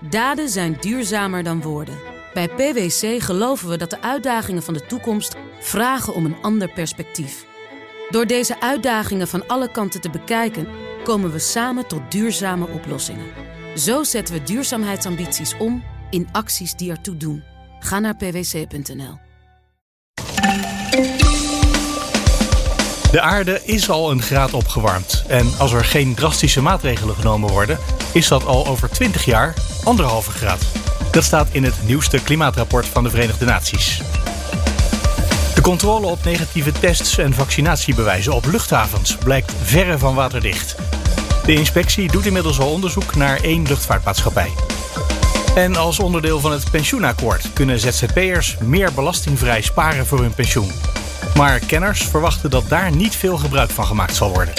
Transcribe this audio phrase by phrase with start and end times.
[0.00, 1.98] Daden zijn duurzamer dan woorden.
[2.34, 7.46] Bij PwC geloven we dat de uitdagingen van de toekomst vragen om een ander perspectief.
[8.10, 10.68] Door deze uitdagingen van alle kanten te bekijken,
[11.04, 13.26] komen we samen tot duurzame oplossingen.
[13.76, 17.42] Zo zetten we duurzaamheidsambities om in acties die ertoe doen.
[17.80, 19.18] Ga naar pwc.nl.
[23.10, 25.24] De aarde is al een graad opgewarmd.
[25.28, 27.78] En als er geen drastische maatregelen genomen worden,
[28.18, 29.54] is dat al over 20 jaar
[29.84, 30.62] anderhalve graad.
[31.10, 34.02] Dat staat in het nieuwste klimaatrapport van de Verenigde Naties.
[35.54, 40.74] De controle op negatieve tests en vaccinatiebewijzen op luchthavens blijkt verre van waterdicht.
[41.44, 44.50] De inspectie doet inmiddels al onderzoek naar één luchtvaartmaatschappij.
[45.54, 50.70] En als onderdeel van het pensioenakkoord kunnen ZZP'ers meer belastingvrij sparen voor hun pensioen.
[51.36, 54.54] Maar kenners verwachten dat daar niet veel gebruik van gemaakt zal worden.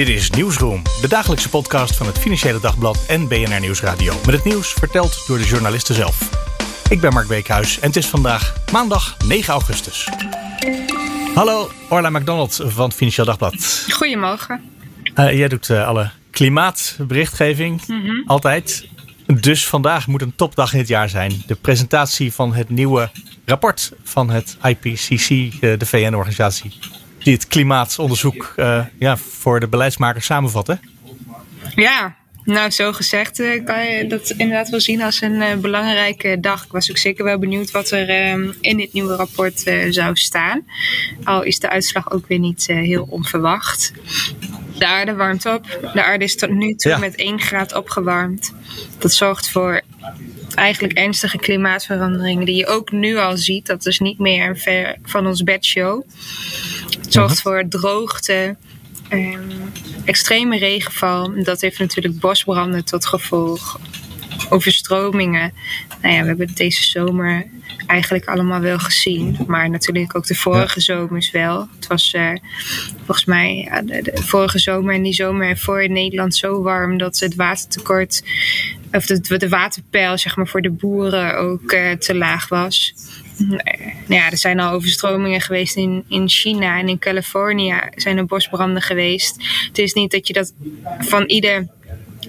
[0.00, 4.14] Dit is Nieuwsroom, de dagelijkse podcast van het Financiële Dagblad en BNR Nieuwsradio.
[4.26, 6.30] Met het nieuws verteld door de journalisten zelf.
[6.88, 10.08] Ik ben Mark Beekhuis en het is vandaag maandag 9 augustus.
[11.34, 13.86] Hallo, Orla McDonald van het Financiële Dagblad.
[13.90, 14.60] Goedemorgen.
[15.14, 18.22] Uh, jij doet uh, alle klimaatberichtgeving, mm -hmm.
[18.26, 18.88] altijd.
[19.26, 21.42] Dus vandaag moet een topdag in het jaar zijn.
[21.46, 23.10] De presentatie van het nieuwe
[23.44, 25.28] rapport van het IPCC,
[25.60, 26.78] de VN-organisatie.
[27.22, 30.66] Die het klimaatonderzoek uh, ja, voor de beleidsmakers samenvat.
[30.66, 30.74] Hè?
[31.74, 36.40] Ja, nou zo gezegd uh, kan je dat inderdaad wel zien als een uh, belangrijke
[36.40, 36.64] dag.
[36.64, 38.08] Ik was ook zeker wel benieuwd wat er
[38.60, 40.66] in dit nieuwe rapport zou staan.
[41.24, 43.92] Al is de uitslag ook weer niet heel onverwacht.
[44.78, 45.90] De aarde warmt op.
[45.94, 46.98] De aarde is tot nu toe ja.
[46.98, 48.54] met 1 graad opgewarmd.
[48.98, 49.82] Dat zorgt voor
[50.54, 53.66] eigenlijk ernstige klimaatveranderingen die je ook nu al ziet.
[53.66, 56.02] Dat is niet meer ver van ons bedshow.
[57.28, 58.56] Het zorgt voor droogte,
[59.12, 59.72] um,
[60.04, 61.42] extreme regenval.
[61.42, 63.80] Dat heeft natuurlijk bosbranden tot gevolg.
[64.48, 65.52] Overstromingen.
[66.02, 67.46] Nou ja, we hebben het deze zomer
[67.86, 69.36] eigenlijk allemaal wel gezien.
[69.46, 70.96] Maar natuurlijk ook de vorige ja.
[70.96, 71.68] zomers wel.
[71.76, 72.32] Het was uh,
[72.96, 76.98] volgens mij ja, de, de, vorige zomer en die zomer ervoor in Nederland zo warm
[76.98, 78.22] dat het watertekort,
[78.92, 82.94] of de, de waterpeil zeg maar, voor de boeren ook uh, te laag was.
[83.48, 88.26] Nou ja, er zijn al overstromingen geweest in, in China en in Californië zijn er
[88.26, 89.36] bosbranden geweest.
[89.66, 90.52] Het is niet dat je dat
[90.98, 91.66] van ieder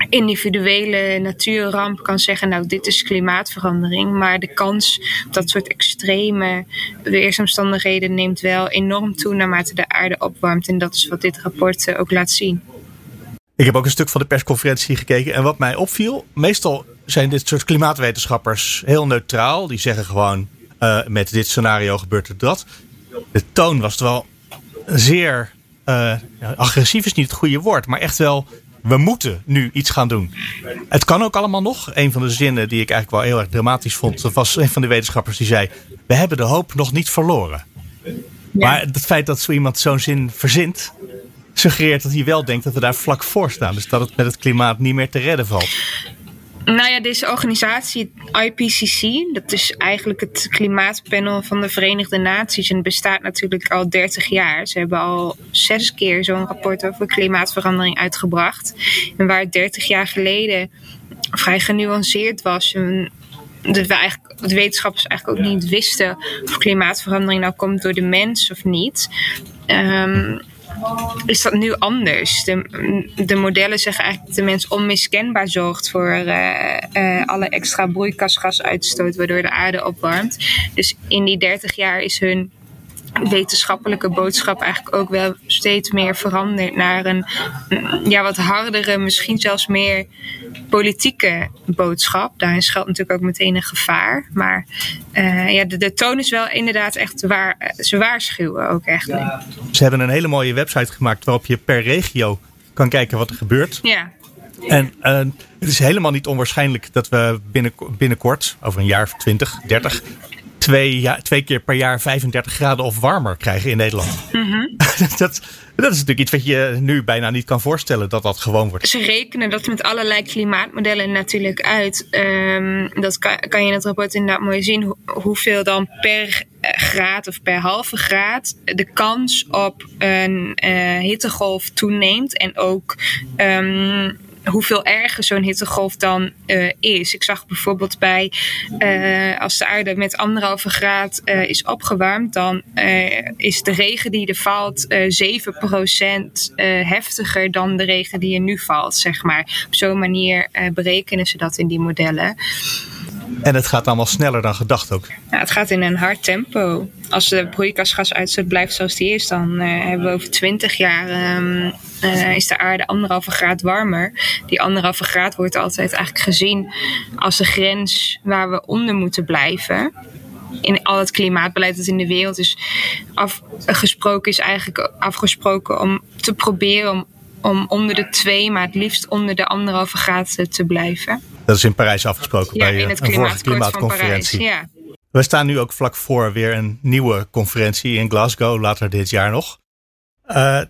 [0.09, 4.13] individuele natuurramp kan zeggen, nou dit is klimaatverandering.
[4.13, 6.65] Maar de kans op dat soort extreme
[7.03, 10.67] weersomstandigheden neemt wel enorm toe naarmate de aarde opwarmt.
[10.67, 12.61] En dat is wat dit rapport ook laat zien.
[13.55, 15.33] Ik heb ook een stuk van de persconferentie gekeken.
[15.33, 19.67] En wat mij opviel, meestal zijn dit soort klimaatwetenschappers heel neutraal.
[19.67, 20.47] Die zeggen gewoon,
[20.83, 22.65] uh, met dit scenario gebeurt er dat.
[23.31, 24.25] De toon was wel
[24.85, 25.51] zeer,
[25.85, 26.13] uh,
[26.55, 28.47] agressief is niet het goede woord, maar echt wel
[28.81, 30.33] we moeten nu iets gaan doen.
[30.89, 31.91] Het kan ook allemaal nog.
[31.93, 34.81] Een van de zinnen die ik eigenlijk wel heel erg dramatisch vond, was een van
[34.81, 35.69] de wetenschappers die zei:
[36.05, 37.63] We hebben de hoop nog niet verloren.
[38.03, 38.13] Ja.
[38.53, 40.93] Maar het feit dat zo iemand zo'n zin verzint,
[41.53, 43.75] suggereert dat hij wel denkt dat we daar vlak voor staan.
[43.75, 45.69] Dus dat het met het klimaat niet meer te redden valt.
[46.65, 48.11] Nou ja, deze organisatie,
[48.43, 49.01] IPCC,
[49.33, 52.69] dat is eigenlijk het klimaatpanel van de Verenigde Naties.
[52.69, 54.67] En bestaat natuurlijk al 30 jaar.
[54.67, 58.73] Ze hebben al zes keer zo'n rapport over klimaatverandering uitgebracht.
[59.17, 60.71] En waar het 30 jaar geleden
[61.31, 62.73] vrij genuanceerd was.
[62.73, 63.11] En
[63.61, 68.51] de, eigenlijk, de wetenschappers eigenlijk ook niet wisten of klimaatverandering nou komt door de mens
[68.51, 69.09] of niet.
[69.67, 70.41] Um,
[71.25, 72.43] is dat nu anders.
[72.43, 77.87] De, de modellen zeggen eigenlijk dat de mens onmiskenbaar zorgt voor uh, uh, alle extra
[77.87, 80.37] broeikasgasuitstoot waardoor de aarde opwarmt.
[80.73, 82.51] Dus in die 30 jaar is hun
[83.29, 87.25] wetenschappelijke boodschap eigenlijk ook wel steeds meer veranderd naar een
[88.03, 90.05] ja, wat hardere, misschien zelfs meer
[90.69, 92.39] politieke boodschap.
[92.39, 94.29] Daarin schuilt natuurlijk ook meteen een gevaar.
[94.33, 94.65] Maar
[95.13, 97.71] uh, ja, de, de, toon is wel inderdaad echt waar.
[97.77, 99.07] Ze waarschuwen ook echt.
[99.07, 99.43] Ja.
[99.71, 102.39] Ze hebben een hele mooie website gemaakt waarop je per regio
[102.73, 103.79] kan kijken wat er gebeurt.
[103.81, 104.11] Ja.
[104.67, 105.17] En uh,
[105.59, 110.01] het is helemaal niet onwaarschijnlijk dat we binnen, binnenkort, over een jaar of 20, 30,
[110.61, 114.09] twee, ja, twee keer per jaar 35 graden of warmer krijgen in Nederland.
[114.31, 114.75] Mm -hmm.
[115.17, 115.41] dat,
[115.75, 118.87] dat is natuurlijk iets wat je nu bijna niet kan voorstellen dat dat gewoon wordt.
[118.87, 122.07] Ze rekenen dat met allerlei klimaatmodellen natuurlijk uit.
[122.11, 124.83] Um, dat kan, kan je in het rapport inderdaad mooi zien.
[124.83, 131.69] Hoe, hoeveel dan per graad of per halve graad de kans op een uh, hittegolf
[131.69, 132.37] toeneemt.
[132.37, 132.97] En ook
[133.37, 137.13] um, hoeveel erger zo'n hittegolf dan uh, is.
[137.13, 138.31] Ik zag bijvoorbeeld bij
[138.79, 142.61] uh, als de aarde met anderhalve graad uh, is opgewarmd, dan
[143.37, 148.95] is de regen die er valt 7% heftiger dan de regen die er nu valt,
[148.95, 149.63] zeg maar.
[149.67, 152.35] Op zo'n manier berekenen ze dat in die modellen.
[153.41, 155.07] En het gaat allemaal sneller dan gedacht ook.
[155.31, 156.89] Ja, het gaat in een hard tempo.
[157.09, 161.73] Als de broeikasgasuitstoot blijft zoals die is, dan uh, hebben we over 20 jaar um,
[162.03, 164.13] uh, is de aarde anderhalve graad warmer.
[164.45, 166.73] Die anderhalve graad wordt altijd eigenlijk gezien
[167.15, 169.93] als de grens waar we onder moeten blijven.
[170.61, 172.57] In al het klimaatbeleid dat in de wereld is
[173.13, 177.05] afgesproken, is eigenlijk afgesproken om te proberen om,
[177.41, 181.21] om onder de twee, maar het liefst onder de anderhalve graad te blijven.
[181.51, 184.41] Dat is in Parijs afgesproken ja, bij in het een vorige klimaatconferentie.
[184.41, 184.67] Ja.
[185.11, 189.31] We staan nu ook vlak voor weer een nieuwe conferentie in Glasgow, later dit jaar
[189.31, 189.59] nog.
[190.27, 190.61] Uh,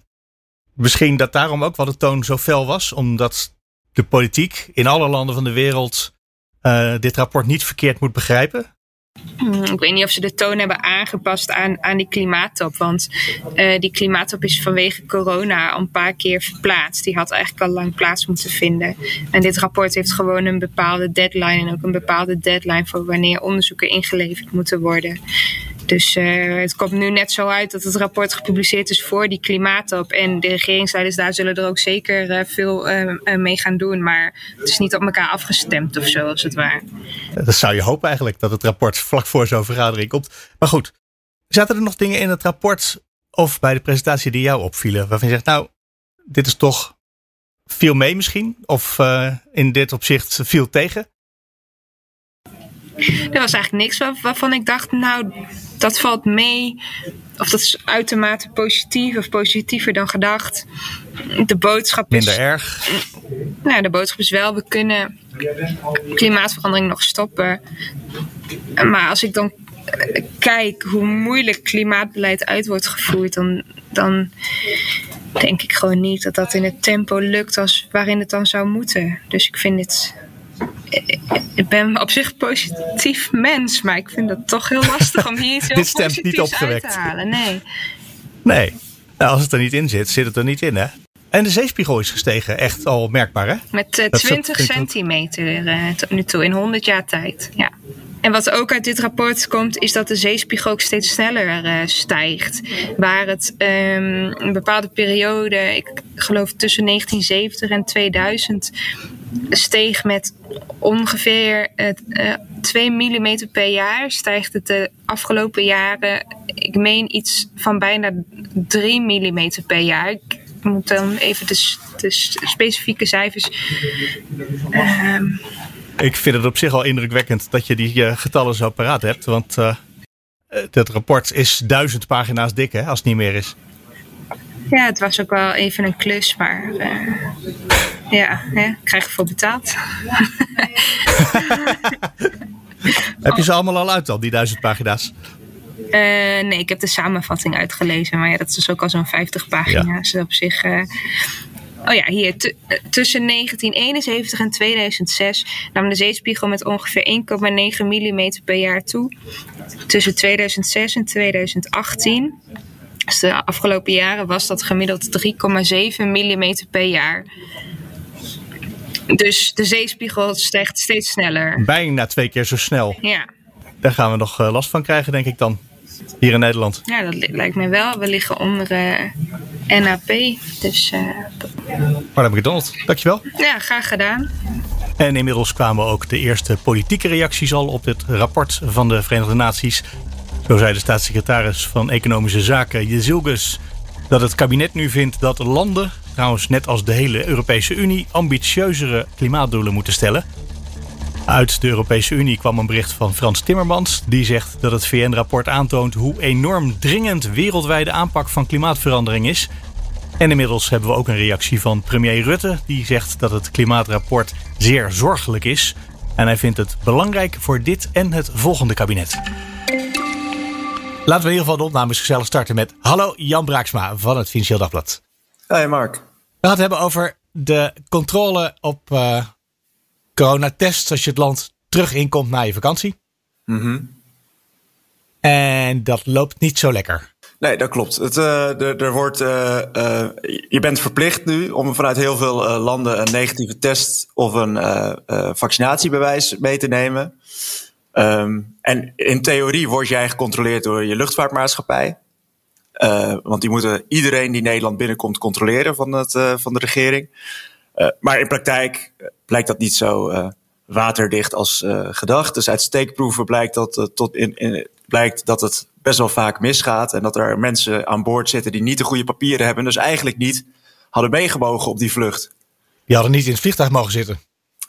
[0.73, 3.55] misschien dat daarom ook wel de toon zo fel was, omdat
[3.91, 6.13] de politiek in alle landen van de wereld
[6.61, 8.75] uh, dit rapport niet verkeerd moet begrijpen.
[9.37, 12.77] Hmm, ik weet niet of ze de toon hebben aangepast aan, aan die klimaattop.
[12.77, 13.07] Want
[13.55, 17.03] uh, die klimaattop is vanwege corona een paar keer verplaatst.
[17.03, 18.95] Die had eigenlijk al lang plaats moeten vinden.
[19.31, 21.59] En dit rapport heeft gewoon een bepaalde deadline.
[21.59, 25.19] En ook een bepaalde deadline voor wanneer onderzoeken inggeleverd moeten worden.
[25.91, 29.39] Dus uh, het komt nu net zo uit dat het rapport gepubliceerd is voor die
[29.39, 30.11] klimaattop.
[30.11, 34.03] En de regeringsleiders daar zullen er ook zeker uh, veel uh, mee gaan doen.
[34.03, 36.81] Maar het is niet op elkaar afgestemd of zo, als het ware.
[37.33, 40.29] Dat zou je hopen eigenlijk, dat het rapport vlak voor zo'n vergadering komt.
[40.59, 40.91] Maar goed,
[41.47, 45.07] zaten er nog dingen in het rapport of bij de presentatie die jou opvielen?
[45.07, 45.67] Waarvan je zegt, nou,
[46.25, 46.97] dit is toch
[47.65, 48.57] viel mee misschien?
[48.65, 48.99] Of
[49.51, 51.07] in dit opzicht viel tegen?
[53.31, 55.31] Er was eigenlijk niks waarvan ik dacht, nou,
[55.81, 56.81] dat valt mee.
[57.37, 60.65] Of dat is uitermate positief of positiever dan gedacht.
[61.45, 62.25] De boodschap is.
[62.25, 62.89] Minder erg.
[63.63, 65.19] Nou, de boodschap is wel, we kunnen
[66.15, 67.61] klimaatverandering nog stoppen.
[68.75, 69.51] Maar als ik dan
[70.39, 74.29] kijk hoe moeilijk klimaatbeleid uit wordt gevoerd, dan, dan
[75.39, 78.67] denk ik gewoon niet dat dat in het tempo lukt als waarin het dan zou
[78.67, 79.19] moeten.
[79.27, 80.15] Dus ik vind het
[81.55, 85.55] ik ben op zich positief mens, maar ik vind het toch heel lastig om hier
[85.55, 86.83] iets heel Dit stemt niet opgewekt.
[86.83, 87.29] uit te halen.
[87.29, 87.61] Nee.
[88.41, 88.73] Nee,
[89.17, 90.85] nou, als het er niet in zit, zit het er niet in, hè?
[91.29, 93.55] En de zeespiegel is gestegen, echt al merkbaar, hè?
[93.71, 97.49] Met uh, 20 centimeter uh, tot nu toe, in 100 jaar tijd.
[97.55, 97.71] Ja.
[98.21, 101.79] En wat ook uit dit rapport komt, is dat de zeespiegel ook steeds sneller uh,
[101.85, 102.61] stijgt.
[102.97, 103.67] Waar het um,
[104.37, 108.71] een bepaalde periode, ik geloof tussen 1970 en 2000,
[109.49, 110.35] steeg met
[110.79, 114.11] ongeveer uh, 2 mm per jaar.
[114.11, 118.11] Stijgt het de afgelopen jaren, ik meen iets van bijna
[118.53, 120.11] 3 mm per jaar.
[120.11, 122.11] Ik moet dan even de, de
[122.45, 123.49] specifieke cijfers.
[124.69, 125.21] Uh,
[125.97, 129.25] ik vind het op zich al indrukwekkend dat je die uh, getallen zo paraat hebt.
[129.25, 129.75] Want uh,
[130.71, 133.55] het rapport is duizend pagina's dik, hè, als het niet meer is.
[134.69, 137.15] Ja, het was ook wel even een klus, maar uh,
[138.11, 139.73] ja, hè, ik krijg ervoor betaald.
[143.21, 145.13] heb je ze allemaal al uit al, die duizend pagina's?
[145.85, 145.91] Uh,
[146.41, 148.19] nee, ik heb de samenvatting uitgelezen.
[148.19, 150.11] Maar ja, dat is dus ook al zo'n 50 pagina's.
[150.11, 150.21] Ja.
[150.21, 150.81] Op zich uh,
[151.85, 152.35] Oh ja, hier.
[152.89, 157.23] tussen 1971 en 2006 nam de zeespiegel met ongeveer
[157.81, 159.15] 1,9 mm per jaar toe.
[159.87, 162.33] Tussen 2006 en 2018,
[163.05, 165.23] dus de afgelopen jaren, was dat gemiddeld
[165.99, 167.25] 3,7 mm per jaar.
[169.15, 171.63] Dus de zeespiegel stijgt steeds sneller.
[171.65, 172.97] Bijna twee keer zo snel.
[173.01, 173.25] Ja.
[173.79, 175.59] Daar gaan we nog last van krijgen, denk ik dan.
[176.19, 176.81] Hier in Nederland.
[176.83, 177.99] Ja, dat lijkt me wel.
[177.99, 180.37] We liggen onder uh, NAP.
[180.61, 181.01] Dus, uh,
[182.13, 183.21] maar heb ik het Dankjewel.
[183.37, 184.29] Ja, graag gedaan.
[184.97, 189.33] En inmiddels kwamen ook de eerste politieke reacties al op dit rapport van de Verenigde
[189.33, 189.83] Naties.
[190.47, 193.59] Zo zei de staatssecretaris van Economische Zaken, Jezilgus,
[194.09, 199.05] dat het kabinet nu vindt dat landen, trouwens net als de hele Europese Unie, ambitieuzere
[199.15, 200.25] klimaatdoelen moeten stellen.
[201.25, 204.03] Uit de Europese Unie kwam een bericht van Frans Timmermans.
[204.07, 209.49] Die zegt dat het VN-rapport aantoont hoe enorm dringend wereldwijde aanpak van klimaatverandering is.
[210.17, 212.59] En inmiddels hebben we ook een reactie van premier Rutte.
[212.65, 215.75] Die zegt dat het klimaatrapport zeer zorgelijk is.
[216.15, 219.19] En hij vindt het belangrijk voor dit en het volgende kabinet.
[221.05, 222.73] Laten we in ieder geval de opnames gezellig starten met...
[222.81, 225.10] Hallo, Jan Braaksma van het Financieel Dagblad.
[225.51, 225.93] Hey Mark.
[225.95, 226.01] We
[226.41, 229.25] gaan het hebben over de controle op uh,
[230.13, 232.99] coronatest als je het land terug inkomt na je vakantie.
[233.45, 233.99] Mm
[235.19, 237.13] En dat loopt niet zo lekker.
[237.39, 237.95] Nee, dat klopt.
[237.95, 240.07] Het, uh, er, wordt, uh, uh,
[240.49, 244.57] je bent verplicht nu om vanuit heel veel landen een negatieve test of een
[245.35, 247.19] vaccinatiebewijs mee te nemen.
[247.93, 251.97] Um, en in theorie word jij gecontroleerd door je luchtvaartmaatschappij.
[253.23, 256.11] Want die moeten iedereen die Nederland binnenkomt controleren van, het,
[256.41, 257.09] van de regering.
[257.99, 258.93] maar in praktijk
[259.25, 260.11] blijkt dat niet zo
[260.65, 262.33] waterdicht als gedacht.
[262.33, 266.93] Dus uit steekproeven blijkt dat, tot in, in, blijkt dat het best wel vaak misgaat.
[266.93, 269.63] En dat er mensen aan boord zitten die niet de goede papieren hebben.
[269.63, 270.45] Dus eigenlijk niet
[270.89, 272.31] hadden meegemogen op die vlucht.
[272.85, 274.19] Die hadden niet in het vliegtuig mogen zitten.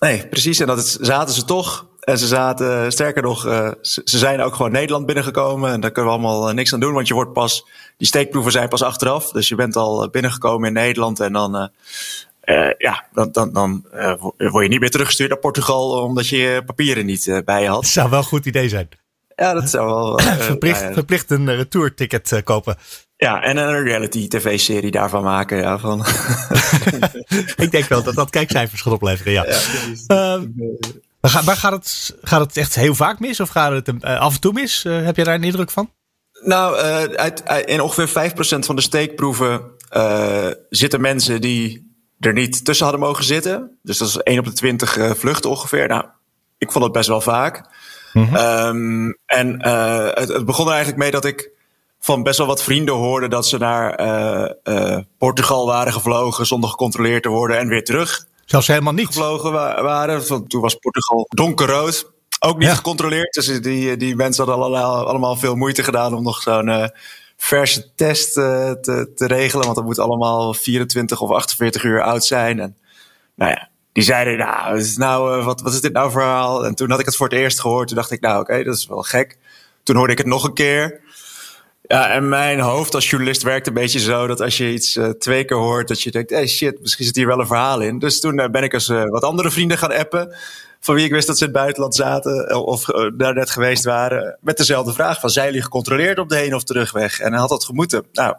[0.00, 0.60] Nee, precies.
[0.60, 1.86] En dat zaten ze toch.
[2.02, 5.72] En ze zaten, sterker nog, uh, ze, zijn ook gewoon Nederland binnengekomen.
[5.72, 7.66] En daar kunnen we allemaal uh, niks aan doen, want je wordt pas,
[7.96, 9.30] die steekproeven zijn pas achteraf.
[9.30, 11.70] Dus je bent al binnengekomen in Nederland en dan,
[12.44, 13.84] uh, ja, dan, dan, dan
[14.36, 17.82] word je niet meer teruggestuurd naar Portugal omdat je je papieren niet bij je had.
[17.82, 18.88] Dat zou wel een goed idee zijn.
[19.36, 20.18] Ja, dat zou wel.
[20.38, 22.76] Verplicht, verplicht een retourticket kopen.
[23.16, 25.58] Ja, en een reality tv-serie daarvan maken.
[25.58, 26.00] Ja, van.
[27.64, 29.32] ik denk wel dat dat kijkcijfers gaat opleveren.
[29.32, 29.46] Ja.
[30.06, 30.40] ja
[31.30, 34.40] waar, waar gaat, het, gaat het echt heel vaak mis of gaat het af en
[34.40, 34.82] toe mis?
[34.82, 35.90] heb je daar een indruk van?
[36.40, 39.60] Nou, uit, uit, in ongeveer 5% van de steekproeven
[40.70, 43.78] zitten mensen die er niet tussen hadden mogen zitten.
[43.82, 45.88] Dus dat is 1 op de 20 vluchten ongeveer.
[45.88, 46.04] Nou,
[46.58, 47.64] ik vond het best wel vaak.
[48.12, 48.36] Mhm.
[48.36, 49.66] Ehm, en
[50.14, 51.50] het, het, begon er eigenlijk mee dat ik
[52.00, 53.94] van best wel wat vrienden hoorde dat ze naar
[55.18, 58.26] Portugal waren gevlogen zonder gecontroleerd te worden en weer terug.
[58.52, 60.28] Zelfs helemaal niet gevlogen waren.
[60.28, 62.12] Want toen was Portugal donkerrood.
[62.40, 63.34] Ook niet gecontroleerd.
[63.34, 66.90] Dus die, die mensen hadden allemaal, allemaal veel moeite gedaan om nog zo'n
[67.36, 69.64] verse test te, te regelen.
[69.64, 72.60] Want dat moet allemaal 24 of 48 uur oud zijn.
[72.60, 72.76] En
[73.34, 76.66] nou ja, die zeiden, nou, wat is, nou uh, wat, wat is dit nou verhaal?
[76.66, 77.88] En toen had ik het voor het eerst gehoord.
[77.88, 79.38] Toen dacht ik, nou, oké, okay, dat is wel gek.
[79.82, 81.00] Toen hoorde ik het nog een keer.
[81.92, 85.08] Ja, en mijn hoofd als journalist werkt een beetje zo dat als je iets uh,
[85.08, 87.98] twee keer hoort, dat je denkt, hey shit, misschien zit hier wel een verhaal in.
[87.98, 90.34] Dus toen uh, ben ik eens wat andere vrienden gaan appen,
[90.80, 92.84] van wie ik wist dat ze in het buitenland zaten of
[93.14, 96.64] daar net geweest waren, met dezelfde vraag van, zijn jullie gecontroleerd op de heen- of
[96.64, 97.20] terugweg?
[97.20, 98.04] En had dat gemoeten.
[98.12, 98.34] Nou,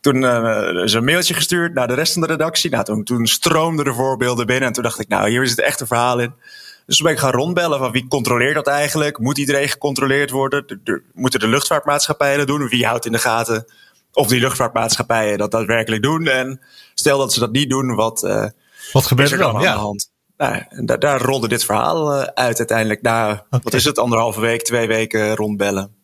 [0.00, 2.70] toen uh, is een mailtje gestuurd naar de rest van de redactie.
[2.70, 4.68] Nou, toen, toen stroomden de voorbeelden binnen.
[4.68, 6.34] En toen dacht ik, nou, hier is het echte verhaal in.
[6.86, 9.18] Dus toen ben ik gaan rondbellen van wie controleert dat eigenlijk?
[9.18, 10.66] Moet iedereen gecontroleerd worden?
[10.66, 12.68] De, de, moeten de luchtvaartmaatschappijen dat doen?
[12.68, 13.66] Wie houdt in de gaten
[14.12, 16.26] of die luchtvaartmaatschappijen dat daadwerkelijk doen?
[16.26, 16.60] En
[16.94, 18.46] stel dat ze dat niet doen, wat, uh,
[18.92, 19.72] wat gebeurt er dan, aan ja.
[19.72, 20.10] de hand?
[20.36, 23.02] Nou, daar, daar rolde dit verhaal uh, uit uiteindelijk.
[23.02, 23.60] Na, okay.
[23.62, 25.94] wat is het, anderhalve week, twee weken rondbellen.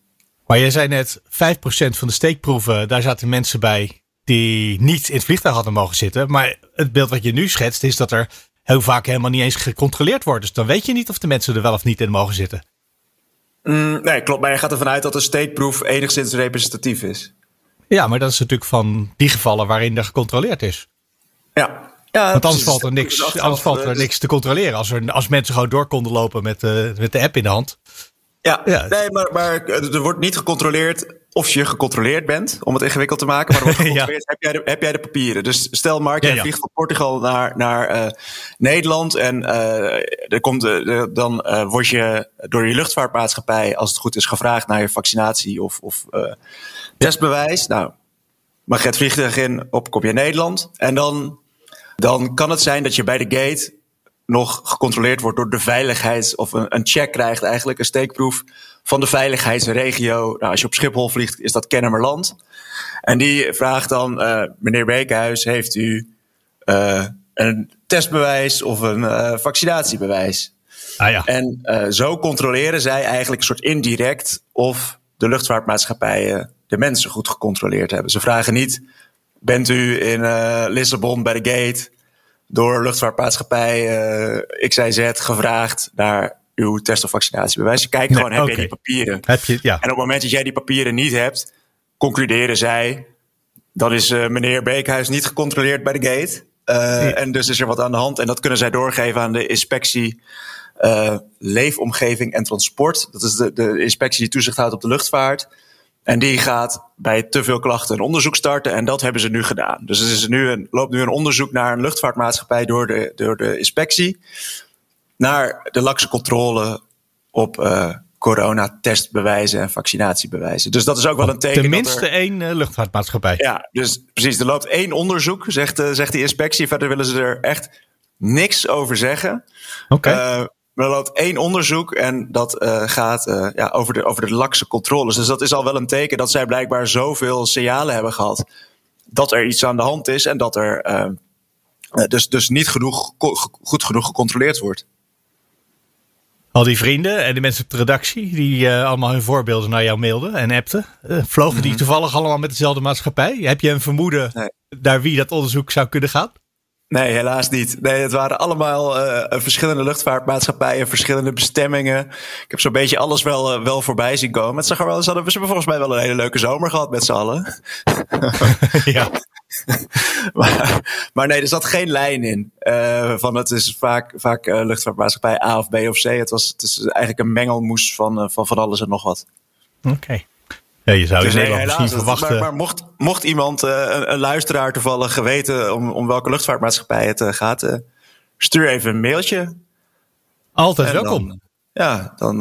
[0.47, 1.25] Maar je zei net, 5%
[1.69, 6.31] van de steekproeven, daar zaten mensen bij die niet in het vliegtuig hadden mogen zitten.
[6.31, 8.29] Maar het beeld wat je nu schetst is dat er
[8.69, 10.41] heel vaak helemaal niet eens gecontroleerd wordt.
[10.41, 12.67] Dus dan weet je niet of de mensen er wel of niet in mogen zitten.
[13.63, 14.41] Mm, nee, klopt.
[14.41, 17.35] Maar je gaat ervan uit dat de steekproef enigszins representatief is.
[17.89, 20.89] Ja, maar dat is natuurlijk van die gevallen waarin er gecontroleerd is.
[21.55, 21.97] Ja.
[22.11, 24.75] Ja, Want anders valt er niks, anders valt er niks te controleren.
[24.75, 27.49] Als, er, als mensen gewoon door konden lopen met, uh, met de app in de
[27.49, 27.79] hand.
[28.41, 31.07] Ja, ja, nee, maar, maar er wordt niet gecontroleerd
[31.38, 33.54] of je gecontroleerd bent, om het ingewikkeld te maken.
[33.54, 34.25] Maar er gecontroleerd, ja.
[34.25, 35.45] heb, jij de, heb jij de papieren?
[35.45, 38.11] Dus stel Mark, jij ja, vliegt van Portugal naar, naar uh,
[38.59, 41.37] Nederland en uh, er komt, uh, dan
[41.68, 46.04] word je door je luchtvaartmaatschappij, als het goed is, gevraagd naar je vaccinatie of, of
[46.97, 47.66] testbewijs.
[47.66, 47.90] Nou,
[48.64, 50.71] mag je het vliegtuig in, op kom je in Nederland.
[50.76, 51.38] En dan,
[51.97, 53.76] dan kan het zijn dat je bij de gate
[54.26, 58.45] nog gecontroleerd wordt door de veiligheids- of een, een check krijgt, eigenlijk een steekproef
[58.88, 60.37] van de veiligheidsregio.
[60.38, 62.37] Nou, als je op Schiphol vliegt, is dat Kennemerland.
[63.00, 66.14] En die vraagt dan, uh, meneer Beekhuis, heeft u
[66.64, 67.04] uh,
[67.35, 70.54] een testbewijs of een uh, vaccinatiebewijs?
[70.97, 71.25] Ah, ja.
[71.25, 71.59] En
[71.92, 78.11] zo controleren zij eigenlijk een soort indirect of de luchtvaartmaatschappijen de mensen goed gecontroleerd hebben.
[78.11, 78.83] Ze vragen niet,
[79.38, 80.23] bent u in
[80.68, 81.90] Lissabon bij de gate
[82.47, 87.83] door luchtvaartmaatschappij XIZ gevraagd naar uw test- of vaccinatiebewijs.
[87.83, 89.19] Ze kijken nee, gewoon, heb je die papieren?
[89.21, 89.73] Heb je, ja.
[89.73, 91.53] En op het moment dat jij die papieren niet hebt,
[91.97, 93.07] concluderen zij,
[93.73, 96.45] dan is uh, meneer Beekhuis niet gecontroleerd bij de gate.
[96.67, 97.15] Uh, nee.
[97.15, 98.19] En dus is er wat aan de hand.
[98.19, 100.21] En dat kunnen zij doorgeven aan de inspectie
[100.81, 103.09] uh, leefomgeving en transport.
[103.12, 105.49] Dat is de, de inspectie die toezicht houdt op de luchtvaart.
[106.03, 108.75] En die gaat bij te veel klachten een onderzoek starten.
[108.75, 109.79] En dat hebben ze nu gedaan.
[109.81, 113.37] Dus er is nu een, loopt nu een onderzoek naar een luchtvaartmaatschappij door de, door
[113.37, 114.19] de inspectie.
[115.19, 116.81] Naar de lakse controle
[117.31, 120.71] op uh, coronatestbewijzen en vaccinatiebewijzen.
[120.71, 121.61] Dus dat is ook wel een teken.
[121.61, 123.35] Tenminste er, één uh, luchtvaartmaatschappij.
[123.37, 124.39] Ja, dus precies.
[124.39, 126.69] Er loopt één onderzoek, zegt, uh, zegt die inspectie.
[126.69, 129.45] Verder willen ze er echt niks over zeggen.
[129.89, 130.09] Oké.
[130.09, 130.41] Okay.
[130.75, 134.67] er loopt één onderzoek en dat uh, gaat uh, ja, over, de, over de lakse
[134.67, 135.17] controles.
[135.17, 138.45] Dus dat is al wel een teken dat zij blijkbaar zoveel signalen hebben gehad.
[139.05, 143.15] Dat er iets aan de hand is en dat er uh, dus, dus niet genoeg,
[143.63, 144.87] goed genoeg gecontroleerd wordt.
[146.52, 149.99] Al die vrienden en de mensen op de redactie die allemaal hun voorbeelden naar jou
[149.99, 150.85] mailden en appten.
[151.26, 151.78] vlogen die mhm.
[151.78, 153.37] toevallig allemaal met dezelfde maatschappij?
[153.40, 154.50] Heb je een vermoeden nee.
[154.81, 156.33] naar wie dat onderzoek zou kunnen gaan?
[156.88, 157.81] Nee, helaas niet.
[157.81, 162.07] Nee, het waren allemaal uh, verschillende luchtvaartmaatschappijen, verschillende bestemmingen.
[162.45, 164.57] Ik heb zo'n beetje alles wel, uh, wel voorbij zien komen.
[164.57, 166.90] Het zag er wel, ze hadden we volgens mij wel een hele leuke zomer gehad
[166.90, 167.55] met z'n allen.
[168.85, 169.11] ja.
[170.33, 170.81] maar,
[171.12, 172.53] maar, nee, er zat geen lijn in.
[172.61, 176.03] Uh, van het is vaak, vaak luchtvaartmaatschappij A of B of C.
[176.03, 179.27] Het, was, het is eigenlijk een mengelmoes van, van van alles en nog wat.
[179.83, 180.23] Oké.
[180.88, 182.31] Ja, je zou dus Nederland misschien verwachten.
[182.31, 187.07] Maar, maar, mocht, mocht iemand, uh, een, een, luisteraar toevallig weten om, om welke luchtvaartmaatschappij
[187.07, 187.75] het uh, gaat, uh,
[188.37, 189.55] stuur even een mailtje.
[190.53, 191.41] Altijd welkom.
[191.73, 192.41] ja, dan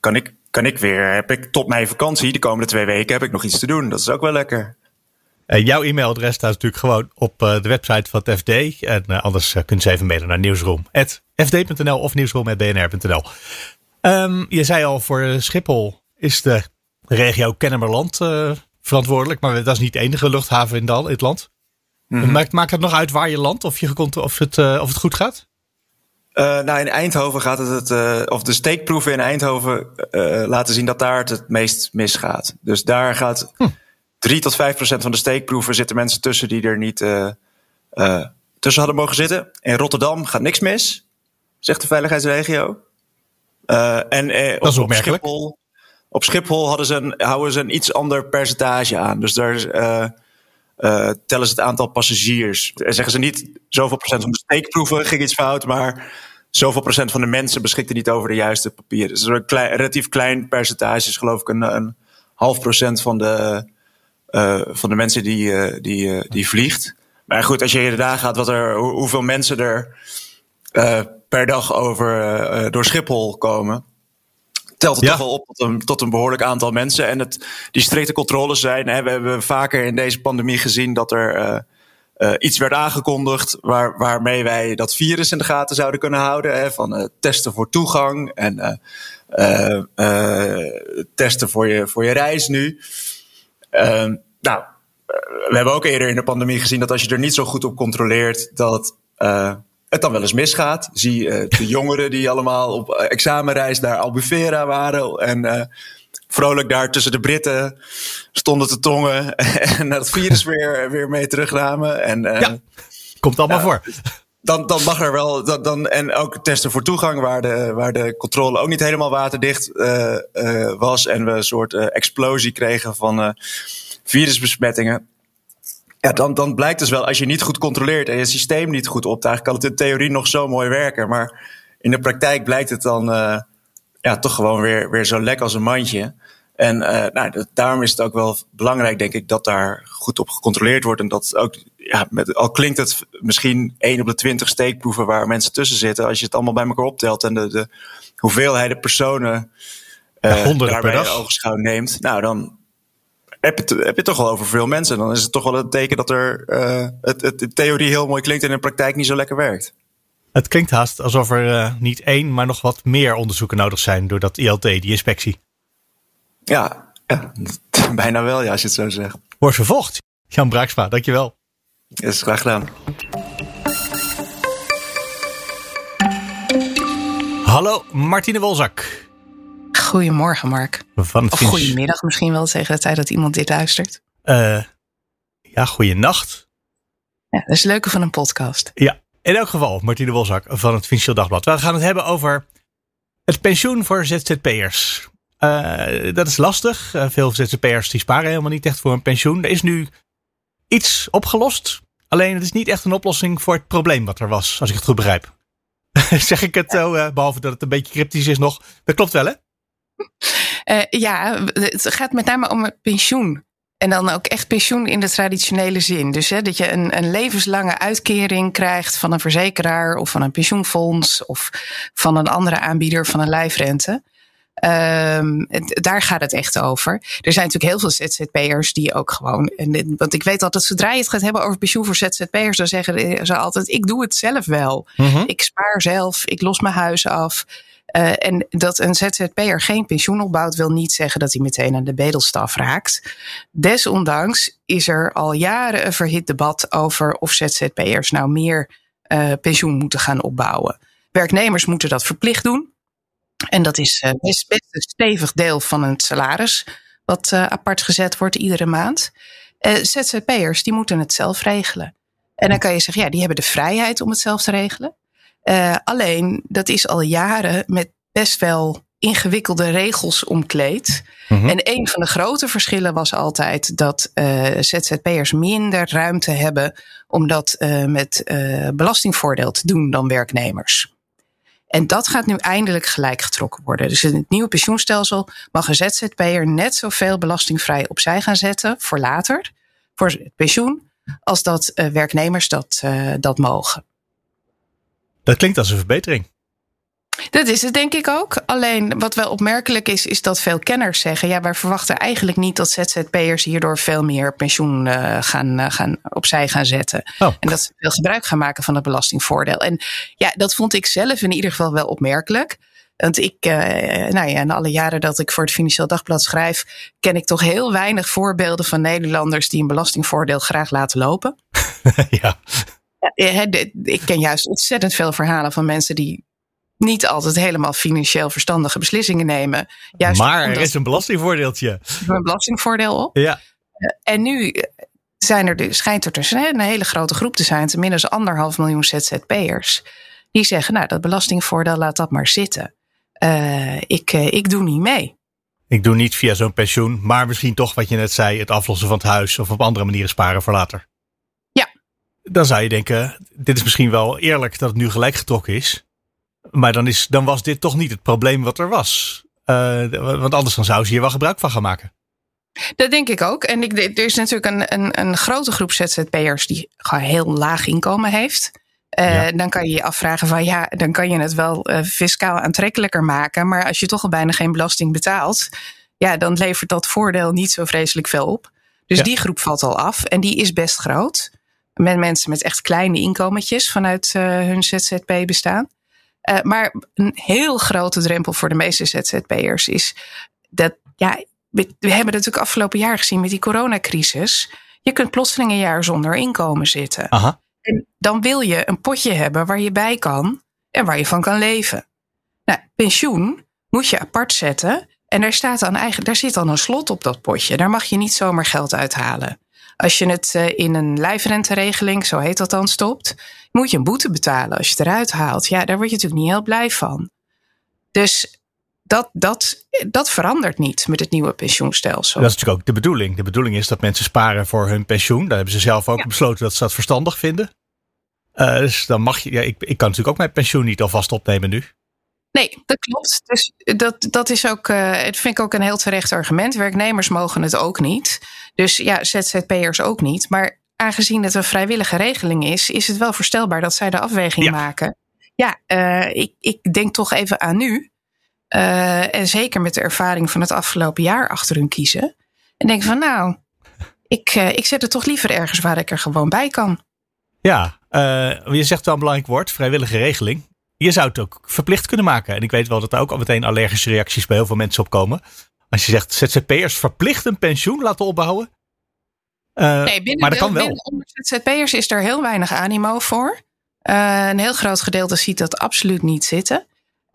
[0.00, 3.22] kan, ik, kan ik weer, heb ik tot mijn vakantie, de komende twee weken, heb
[3.22, 3.88] ik nog iets te doen.
[3.88, 4.76] Dat is ook wel lekker.
[5.46, 8.82] Jouw e-mailadres staat natuurlijk gewoon op de website van het FD.
[8.82, 13.22] En anders kunt je even mailen naar nieuwsroom.fd.nl of nieuwsroom.bnr.nl.
[14.00, 16.62] Um, je zei al, voor Schiphol is de
[17.06, 18.20] regio Kennemerland
[18.80, 19.40] verantwoordelijk.
[19.40, 21.52] Maar dat is niet de enige luchthaven in, in het land.
[22.08, 24.96] Mm maakt, maakt het nog uit waar je landt of, je, of, het, of het
[24.96, 25.48] goed gaat?
[26.32, 29.86] Uh, nou, in Eindhoven gaat het, het of de steekproeven in Eindhoven
[30.48, 32.54] laten zien dat daar het het meest misgaat.
[32.60, 33.66] Dus daar gaat hm.
[34.24, 36.96] 3 tot 5 procent van de steekproeven zitten mensen tussen die er niet
[38.58, 39.50] tussen hadden mogen zitten.
[39.60, 41.06] In Rotterdam gaat niks mis,
[41.58, 42.78] zegt de veiligheidsregio.
[44.08, 45.24] en is opmerkelijk.
[45.24, 45.58] Op Schiphol
[46.08, 49.20] op Schiphol hadden ze een, houden ze een iets ander percentage aan.
[49.20, 49.58] Dus daar
[51.26, 52.72] tellen ze het aantal passagiers.
[52.72, 56.12] En zeggen ze niet zoveel procent van de steekproeven ging iets fout, maar
[56.50, 59.08] zoveel procent van de mensen beschikten niet over de juiste papieren.
[59.08, 61.96] Dus een klein, relatief klein percentage is geloof ik een, een
[62.34, 63.72] half procent van de,
[64.34, 66.94] uh, van de mensen die, die, die vliegt.
[67.24, 69.96] Maar goed, als je inderdaad gaat wat er, hoeveel mensen er
[71.28, 73.84] per dag over, door Schiphol komen
[74.84, 77.08] telt het toch wel op tot een, tot een behoorlijk aantal mensen.
[77.08, 78.88] En het, die strikte controles zijn.
[78.88, 81.58] Hè, we hebben vaker in deze pandemie gezien dat er uh,
[82.18, 83.58] uh, iets werd aangekondigd.
[83.60, 86.58] Waar, waarmee wij dat virus in de gaten zouden kunnen houden.
[86.58, 88.80] Hè, van uh, testen voor toegang en
[91.14, 92.80] testen voor je, voor je reis nu.
[93.74, 94.62] Ehm, nou,
[95.48, 97.64] we hebben ook eerder in de pandemie gezien dat als je er niet zo goed
[97.64, 98.96] op controleert, dat
[99.88, 100.90] het dan wel eens misgaat.
[100.92, 105.16] Zie uh, de jongeren die allemaal op eh, examenreis naar Albufeira waren.
[105.16, 105.60] En uh,
[106.28, 107.78] vrolijk daar tussen de Britten
[108.32, 109.34] stonden te tongen.
[109.78, 112.02] en het virus weer, weer mee terugnamen.
[112.02, 112.58] En, uh, ja,
[113.20, 113.82] komt allemaal voor.
[114.44, 115.44] Dan, dan mag er wel.
[115.44, 119.10] Dan, dan, en ook testen voor toegang, waar de, waar de controle ook niet helemaal
[119.10, 119.70] waterdicht
[120.78, 121.06] was.
[121.06, 123.36] En we een soort explosie kregen van
[124.04, 125.08] virusbesmettingen.
[126.00, 128.86] Ja, dan, dan blijkt dus wel, als je niet goed controleert en je systeem niet
[128.86, 131.08] goed optuigt, kan het in theorie nog zo mooi werken.
[131.08, 133.38] Maar in de praktijk blijkt het dan uh,
[134.00, 136.14] ja, toch gewoon weer, weer zo lek als een mandje.
[136.56, 140.28] En uh, nou, daarom is het ook wel belangrijk, denk ik, dat daar goed op
[140.28, 141.00] gecontroleerd wordt.
[141.00, 141.54] En dat ook,
[141.90, 146.06] ja, met, al klinkt het misschien één op de twintig steekproeven waar mensen tussen zitten,
[146.06, 147.68] als je het allemaal bij elkaar optelt en de, de
[148.16, 149.50] hoeveelheid personen
[150.20, 152.58] uh, ja, daarbij in ogenschouw neemt, nou dan,
[153.44, 154.98] heb je, heb je toch wel over veel mensen.
[154.98, 158.06] Dan is het toch wel een teken dat er uh, het, het, de theorie heel
[158.06, 159.74] mooi klinkt en in de praktijk niet zo lekker werkt.
[160.32, 164.06] Het klinkt haast alsof er uh, niet één, maar nog wat meer onderzoeken nodig zijn
[164.06, 165.40] door dat ILT, die inspectie.
[166.44, 167.32] Ja, ja
[167.94, 169.16] bijna wel, ja, als je het zo zegt.
[169.38, 169.98] Wordt vervolgd.
[170.28, 171.36] Jan Braaksma, dankjewel.
[171.94, 172.68] Is graag gedaan.
[177.44, 179.06] Hallo, Martine Wolzak.
[179.72, 180.82] Goedemorgen, Mark.
[180.94, 184.02] Van of goedemiddag misschien wel tegen de tijd dat iemand dit luistert.
[184.24, 184.62] Uh,
[185.40, 186.48] ja, goeienacht.
[187.28, 188.70] Ja, dat is het leuke van een podcast.
[188.74, 191.44] Ja, in elk geval, Martine Wolzak van het Financieel Dagblad.
[191.44, 192.46] We gaan het hebben over
[193.24, 195.08] het pensioen voor ZZP'ers.
[195.38, 196.94] Uh, dat is lastig.
[196.94, 199.44] Uh, veel ZZP'ers die sparen helemaal niet echt voor een pensioen.
[199.44, 199.88] Er is nu
[200.68, 201.82] iets opgelost.
[202.14, 204.76] Alleen het is niet echt een oplossing voor het probleem wat er was, als ik
[204.76, 205.36] het goed begrijp.
[206.30, 208.62] zeg ik het zo, behalve dat het een beetje cryptisch is nog.
[208.84, 209.32] Dat klopt wel, hè?
[210.72, 213.44] Uh, ja, het gaat met name om het pensioen.
[213.76, 216.10] En dan ook echt pensioen in de traditionele zin.
[216.10, 220.30] Dus hè, dat je een, een levenslange uitkering krijgt van een verzekeraar of van een
[220.30, 221.50] pensioenfonds of
[221.94, 224.02] van een andere aanbieder van een lijfrente.
[224.62, 226.92] Um, daar gaat het echt over.
[227.20, 229.46] Er zijn natuurlijk heel veel ZZP'ers die ook gewoon.
[229.46, 232.66] En, want ik weet altijd, zodra je het gaat hebben over pensioen voor ZZP'ers, dan
[232.66, 234.86] zeggen ze altijd: Ik doe het zelf wel.
[234.96, 237.44] Mm Ik spaar zelf, ik los mijn huis af.
[237.96, 241.84] Uh, en dat een ZZP'er geen pensioen opbouwt, wil niet zeggen dat hij meteen aan
[241.84, 243.16] de bedelstaf raakt.
[243.50, 248.70] Desondanks is er al jaren een verhit debat over of ZZP'ers nou meer
[249.12, 250.78] uh, pensioen moeten gaan opbouwen.
[251.10, 252.73] Werknemers moeten dat verplicht doen.
[253.48, 256.66] En dat is uh, best, best, een stevig deel van het salaris,
[257.04, 259.10] wat apart gezet wordt iedere maand.
[259.82, 261.94] ZZP'ers die moeten het zelf regelen.
[262.34, 264.96] En dan kan je zeggen, ja, die hebben de vrijheid om het zelf te regelen.
[265.44, 271.02] Uh, alleen, dat is al jaren met best wel ingewikkelde regels omkleed.
[271.28, 276.74] Mm En een van de grote verschillen was altijd dat uh, ZZP'ers minder ruimte hebben
[277.06, 278.22] om dat uh, met
[278.74, 280.93] belastingvoordeel te doen dan werknemers.
[281.74, 283.88] En dat gaat nu eindelijk gelijk getrokken worden.
[283.88, 288.98] Dus in het nieuwe pensioenstelsel mag een ZZP'er net zoveel belastingvrij opzij gaan zetten voor
[288.98, 289.50] later,
[289.94, 292.82] voor het pensioen, als dat werknemers dat,
[293.20, 293.84] dat mogen.
[295.22, 296.30] Dat klinkt als een verbetering.
[297.30, 298.42] Dat is het denk ik ook.
[298.46, 302.56] Alleen wat wel opmerkelijk is, is dat veel kenners zeggen: ja, wij verwachten eigenlijk niet
[302.56, 307.02] dat ZZP'ers hierdoor veel meer pensioen uh, gaan, uh, gaan opzij gaan zetten.
[307.18, 307.34] Oh.
[307.40, 309.58] En dat ze veel gebruik gaan maken van het belastingvoordeel.
[309.58, 309.80] En
[310.14, 312.56] ja, dat vond ik zelf in ieder geval wel opmerkelijk.
[312.96, 313.52] Want ik, uh,
[314.08, 316.64] nou ja, in alle jaren dat ik voor het Financieel Dagblad schrijf,
[317.00, 321.42] ken ik toch heel weinig voorbeelden van Nederlanders die een belastingvoordeel graag laten lopen.
[322.22, 322.38] ja
[323.82, 326.24] ik ken juist ontzettend veel verhalen van mensen die
[326.76, 329.66] niet altijd helemaal financieel verstandige beslissingen nemen.
[329.96, 331.80] Juist maar er is een belastingvoordeeltje.
[332.08, 333.16] Een belastingvoordeel op.
[333.16, 333.40] Ja.
[334.02, 334.54] En nu
[335.18, 339.82] zijn er, dus, schijnt er een hele grote groep te zijn, tenminste anderhalf miljoen ZZP'ers,
[340.30, 342.74] die zeggen, nou dat belastingvoordeel laat dat maar zitten.
[343.22, 345.16] Uh, ik, ik doe niet mee.
[345.68, 348.88] Ik doe niet via zo'n pensioen, maar misschien toch wat je net zei, het aflossen
[348.88, 350.86] van het huis of op andere manieren sparen voor later
[352.24, 355.86] dan zou je denken, dit is misschien wel eerlijk dat het nu gelijk getrokken is.
[356.54, 359.22] Maar dan, is, dan was dit toch niet het probleem wat er was.
[359.46, 359.86] Uh,
[360.20, 361.92] want anders dan zou ze hier wel gebruik van gaan maken.
[362.76, 363.44] Dat denk ik ook.
[363.44, 367.66] En ik, er is natuurlijk een, een, een grote groep ZZP'ers die gewoon heel laag
[367.66, 368.50] inkomen heeft.
[368.98, 372.38] Uh, Dan kan je je afvragen van ja, dan kan je het wel uh, fiscaal
[372.38, 373.48] aantrekkelijker maken.
[373.48, 375.48] Maar als je toch al bijna geen belasting betaalt,
[375.96, 378.50] ja, dan levert dat voordeel niet zo vreselijk veel op.
[378.86, 379.04] Dus ja.
[379.04, 381.30] die groep valt al af en die is best groot
[381.74, 385.68] met mensen met echt kleine inkometjes vanuit uh, hun ZZP-bestaan.
[386.30, 389.96] Uh, maar een heel grote drempel voor de meeste ZZP'ers is
[390.50, 394.52] dat, ja, we, we hebben natuurlijk afgelopen jaar gezien met die coronacrisis.
[394.82, 397.10] Je kunt plotseling een jaar zonder inkomen zitten.
[397.10, 397.40] Aha.
[397.60, 401.20] En dan wil je een potje hebben waar je bij kan en waar je van
[401.20, 401.86] kan leven.
[402.44, 404.88] Nou, pensioen moet je apart zetten.
[405.06, 407.56] En daar, staat dan eigenlijk, daar zit dan een slot op dat potje.
[407.56, 409.38] Daar mag je niet zomaar geld uithalen.
[409.84, 413.14] Als je het eh, in een lijfrenteregeling, zo heet dat dan, stopt,
[413.52, 415.46] moet je een boete betalen als je het eruit haalt.
[415.46, 417.10] Ja, daar word je natuurlijk niet heel blij van.
[417.90, 418.40] Dus
[418.82, 422.20] dat, dat, dat verandert niet met het nieuwe pensioenstelsel.
[422.20, 423.16] Dat is natuurlijk ook de bedoeling.
[423.16, 425.28] De bedoeling is dat mensen sparen voor hun pensioen.
[425.28, 427.50] Daar hebben ze zelf ook besloten dat ze dat verstandig vinden.
[428.34, 431.12] Uh, dus dan mag je, ja, ik, ik kan natuurlijk ook mijn pensioen niet alvast
[431.12, 431.64] opnemen nu.
[432.38, 433.20] Nee, dat klopt.
[433.24, 436.54] Dus dat, dat is ook, uh, het vind ik ook een heel terecht argument.
[436.54, 438.20] Werknemers mogen het ook niet.
[438.54, 440.30] Dus ja, ZZP'ers ook niet.
[440.30, 444.50] Maar aangezien het een vrijwillige regeling is, is het wel voorstelbaar dat zij de afweging
[444.50, 444.96] maken.
[445.34, 447.90] Ja, uh, ik, ik denk toch even aan nu.
[448.54, 452.16] Uh, en zeker met de ervaring van het afgelopen jaar achter hun kiezen.
[452.56, 453.36] En denk van nou,
[454.06, 456.80] ik, ik zet het toch liever ergens waar ik er gewoon bij kan.
[457.40, 457.78] Ja,
[458.50, 460.52] je zegt wel een belangrijk woord, vrijwillige regeling
[460.84, 462.34] je zou het ook verplicht kunnen maken.
[462.34, 464.82] En ik weet wel dat er ook al meteen allergische reacties bij heel veel mensen
[464.82, 465.20] opkomen.
[465.68, 468.50] Als je zegt ZZP'ers verplicht een pensioen laten opbouwen.
[469.54, 470.66] Uh, nee, binnen, maar dat kan wel.
[470.66, 473.40] Binnen ZZP'ers is er heel weinig animo voor.
[473.82, 476.66] Uh, een heel groot gedeelte ziet dat absoluut niet zitten.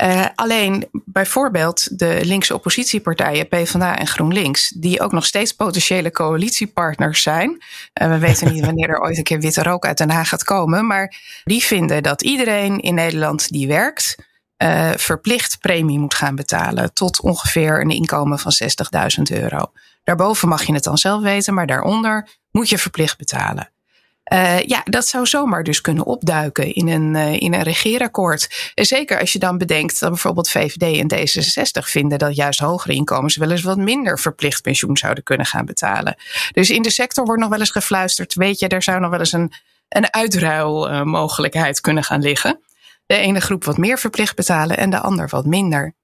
[0.04, 7.22] Uh, alleen bijvoorbeeld de linkse oppositiepartijen PvdA en GroenLinks, die ook nog steeds potentiële coalitiepartners
[7.22, 7.64] zijn.
[8.02, 10.44] Uh, we weten niet wanneer er ooit een keer witte rook uit Den Haag gaat
[10.44, 14.16] komen, maar die vinden dat iedereen in Nederland die werkt
[14.64, 18.52] uh, verplicht premie moet gaan betalen tot ongeveer een inkomen van
[19.20, 19.72] 60.000 euro.
[20.04, 23.70] Daarboven mag je het dan zelf weten, maar daaronder moet je verplicht betalen.
[24.34, 28.72] Uh, ja, dat zou zomaar dus kunnen opduiken in een, uh, in een regeerakkoord.
[28.76, 33.36] Zeker als je dan bedenkt dat bijvoorbeeld VVD en D66 vinden dat juist hogere inkomens
[33.36, 36.16] wel eens wat minder verplicht pensioen zouden kunnen gaan betalen.
[36.52, 39.20] Dus in de sector wordt nog wel eens gefluisterd, weet je, er zou nog wel
[39.20, 39.54] eens een,
[39.88, 42.60] een uitruilmogelijkheid kunnen gaan liggen.
[43.06, 45.96] De ene groep wat meer verplicht betalen en de ander wat minder.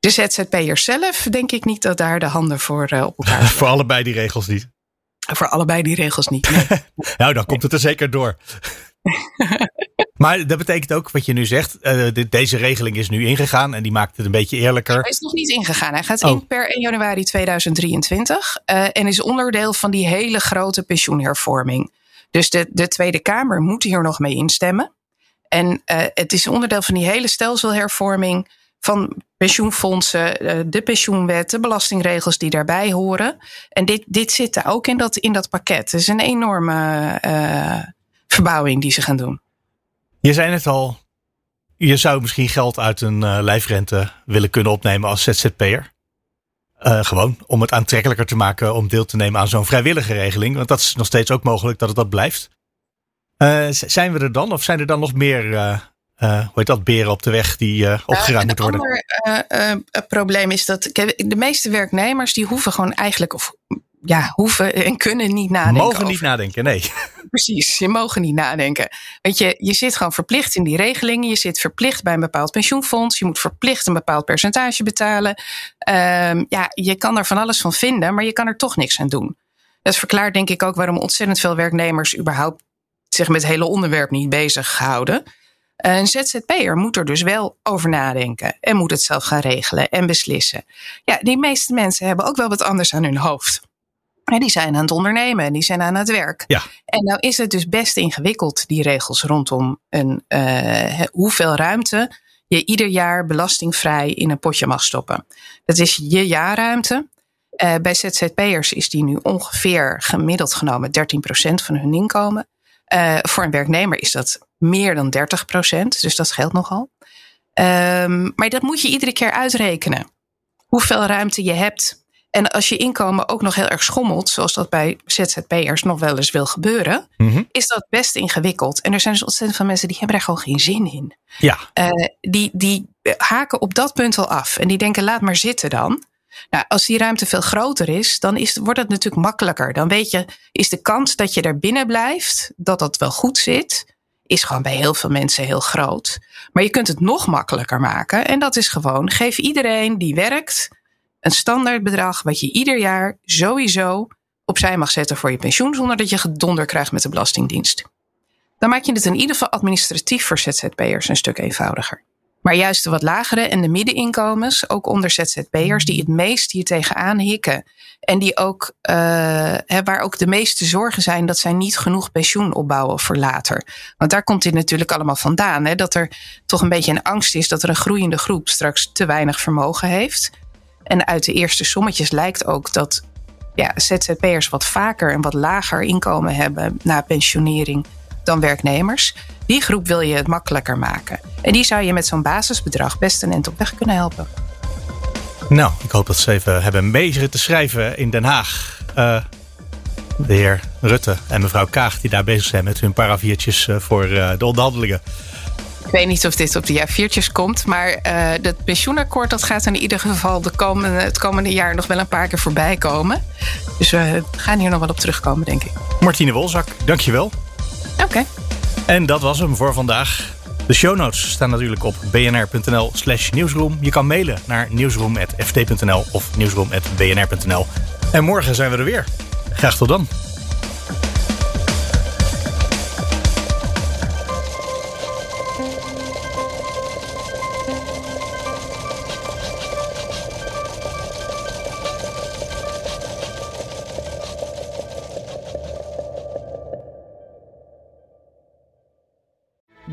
[0.00, 3.66] De ZZP'ers zelf, denk ik niet dat daar de handen voor uh, op elkaar Voor
[3.66, 4.68] allebei die regels niet.
[5.36, 6.50] Voor allebei die regels niet.
[7.16, 8.36] nou, dan komt het er zeker door.
[10.22, 11.76] maar dat betekent ook wat je nu zegt.
[11.82, 15.00] Uh, deze regeling is nu ingegaan en die maakt het een beetje eerlijker.
[15.00, 15.92] Hij is nog niet ingegaan.
[15.92, 16.30] Hij gaat oh.
[16.30, 21.92] in per 1 januari 2023 uh, en is onderdeel van die hele grote pensioenhervorming.
[22.30, 24.92] Dus de, de Tweede Kamer moet hier nog mee instemmen.
[25.48, 28.48] En uh, het is onderdeel van die hele stelselhervorming
[28.80, 33.36] van pensioenfondsen, eh, de pensioenwet, de belastingregels die daarbij horen.
[33.68, 35.92] En dit, dit zit er ook in dat, in dat pakket.
[35.92, 37.82] Het is een enorme uh,
[38.26, 39.40] verbouwing die ze gaan doen.
[40.20, 40.98] Je zei het al,
[41.76, 45.92] je zou misschien geld uit een uh, lijfrente willen kunnen opnemen als ZZP'er.
[46.80, 50.56] Gewoon om het aantrekkelijker te maken om deel te nemen aan zo'n vrijwillige regeling.
[50.56, 52.50] Want dat is nog steeds ook mogelijk dat het dat blijft.
[53.70, 54.52] Zijn we er dan?
[54.52, 55.54] Of zijn er dan nog meer
[56.18, 59.04] uh, hoe heet dat, beren op de weg die uh, opgeruimd moeten worden?
[59.22, 60.82] Een ander probleem is dat
[61.16, 63.52] de meeste werknemers die hoeven gewoon eigenlijk, of
[64.04, 65.82] ja, hoeven en kunnen niet nadenken.
[65.82, 66.92] Mogen niet nadenken, nee.
[67.30, 68.88] Precies, je mogen niet nadenken.
[69.22, 71.28] Want je, je zit gewoon verplicht in die regelingen.
[71.28, 73.18] Je zit verplicht bij een bepaald pensioenfonds.
[73.18, 75.42] Je moet verplicht een bepaald percentage betalen.
[75.88, 79.00] Um, ja, je kan er van alles van vinden, maar je kan er toch niks
[79.00, 79.36] aan doen.
[79.82, 82.62] Dat verklaart denk ik ook waarom ontzettend veel werknemers überhaupt
[83.08, 85.22] zich met het hele onderwerp niet bezig houden.
[85.78, 90.06] Een ZZP'er moet er dus wel over nadenken en moet het zelf gaan regelen en
[90.06, 90.64] beslissen.
[91.04, 93.60] Ja, die meeste mensen hebben ook wel wat anders aan hun hoofd.
[94.24, 96.44] En die zijn aan het ondernemen en die zijn aan het werk.
[96.46, 96.62] Ja.
[96.84, 102.10] En nou is het dus best ingewikkeld, die regels rondom een, uh, hoeveel ruimte
[102.46, 105.26] je ieder jaar belastingvrij in een potje mag stoppen.
[105.64, 107.08] Dat is je jaarruimte.
[107.62, 110.92] Uh, bij ZZP'ers is die nu ongeveer gemiddeld genomen 13%
[111.54, 112.48] van hun inkomen.
[112.94, 116.90] Uh, voor een werknemer is dat meer dan 30%, dus dat geldt nogal.
[117.54, 120.10] Um, maar dat moet je iedere keer uitrekenen.
[120.66, 124.68] Hoeveel ruimte je hebt en als je inkomen ook nog heel erg schommelt, zoals dat
[124.70, 127.48] bij ZZP'ers nog wel eens wil gebeuren, mm-hmm.
[127.50, 128.80] is dat best ingewikkeld.
[128.80, 131.16] En er zijn dus ontzettend veel mensen die hebben daar gewoon geen zin in.
[131.38, 131.58] Ja.
[131.74, 131.90] Uh,
[132.20, 136.04] die, die haken op dat punt al af en die denken laat maar zitten dan.
[136.50, 139.72] Nou, als die ruimte veel groter is, dan is, wordt het natuurlijk makkelijker.
[139.72, 143.38] Dan weet je, is de kans dat je er binnen blijft, dat dat wel goed
[143.38, 143.96] zit,
[144.28, 146.18] is gewoon bij heel veel mensen heel groot.
[146.52, 148.26] Maar je kunt het nog makkelijker maken.
[148.26, 150.68] En dat is gewoon, geef iedereen die werkt
[151.20, 154.06] een standaardbedrag wat je ieder jaar sowieso
[154.44, 157.84] opzij mag zetten voor je pensioen, zonder dat je gedonder krijgt met de Belastingdienst.
[158.58, 162.02] Dan maak je het in ieder geval administratief voor ZZP'ers een stuk eenvoudiger.
[162.48, 166.64] Maar juist de wat lagere en de middeninkomens, ook onder ZZP'ers, die het meest hier
[166.64, 167.64] tegenaan hikken.
[168.00, 168.94] En die ook, uh,
[169.84, 173.66] waar ook de meeste zorgen zijn dat zij niet genoeg pensioen opbouwen voor later.
[173.96, 175.64] Want daar komt dit natuurlijk allemaal vandaan.
[175.76, 176.10] Dat er
[176.46, 179.88] toch een beetje een angst is dat er een groeiende groep straks te weinig vermogen
[179.88, 180.30] heeft.
[180.82, 183.02] En uit de eerste sommetjes lijkt ook dat
[183.54, 187.86] ja, ZZP'ers wat vaker en wat lager inkomen hebben na pensionering
[188.28, 189.14] dan werknemers.
[189.46, 191.20] Die groep wil je het makkelijker maken.
[191.40, 194.26] En die zou je met zo'n basisbedrag best een end op weg kunnen helpen.
[195.48, 198.80] Nou, ik hoop dat ze even hebben mee te schrijven in Den Haag.
[198.98, 199.20] Uh,
[200.16, 204.06] de heer Rutte en mevrouw Kaag die daar bezig zijn met hun paraviertjes uh, voor
[204.06, 205.00] uh, de onderhandelingen.
[205.84, 207.94] Ik weet niet of dit op de jaarviertjes komt, maar uh,
[208.42, 212.08] het pensioenakkoord dat gaat in ieder geval de komende, het komende jaar nog wel een
[212.08, 213.24] paar keer voorbij komen.
[213.78, 215.72] Dus we gaan hier nog wel op terugkomen, denk ik.
[216.00, 217.30] Martine Wolzak, dankjewel.
[218.02, 218.24] Oké.
[218.86, 220.36] En dat was hem voor vandaag.
[220.66, 223.78] De show notes staan natuurlijk op bnr.nl slash nieuwsroom.
[223.80, 227.66] Je kan mailen naar nieuwsroom.ft.nl of nieuwsroom.bnr.nl.
[228.12, 229.04] En morgen zijn we er weer.
[229.52, 230.06] Graag tot dan.